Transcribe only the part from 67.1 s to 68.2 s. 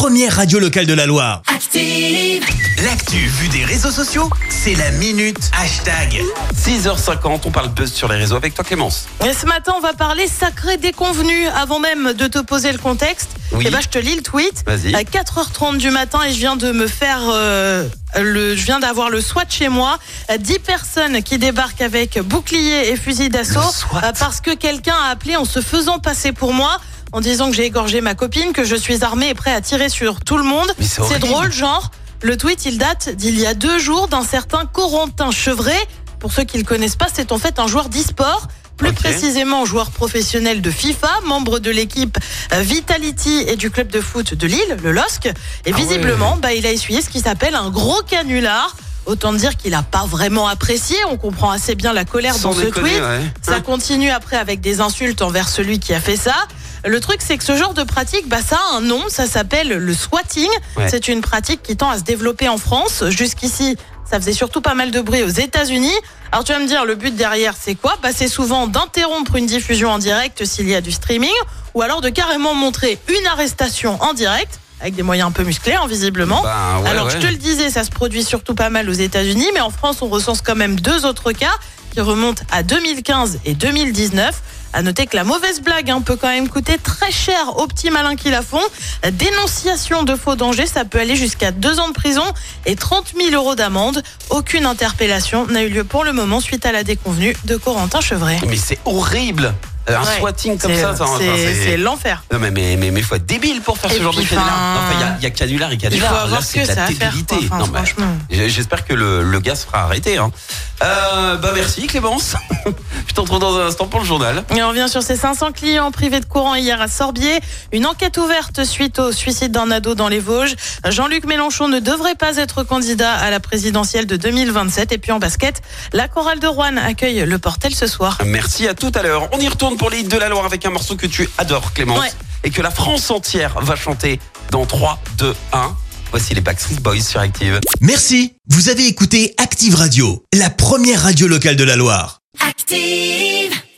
derrière, c'est quoi? Bah,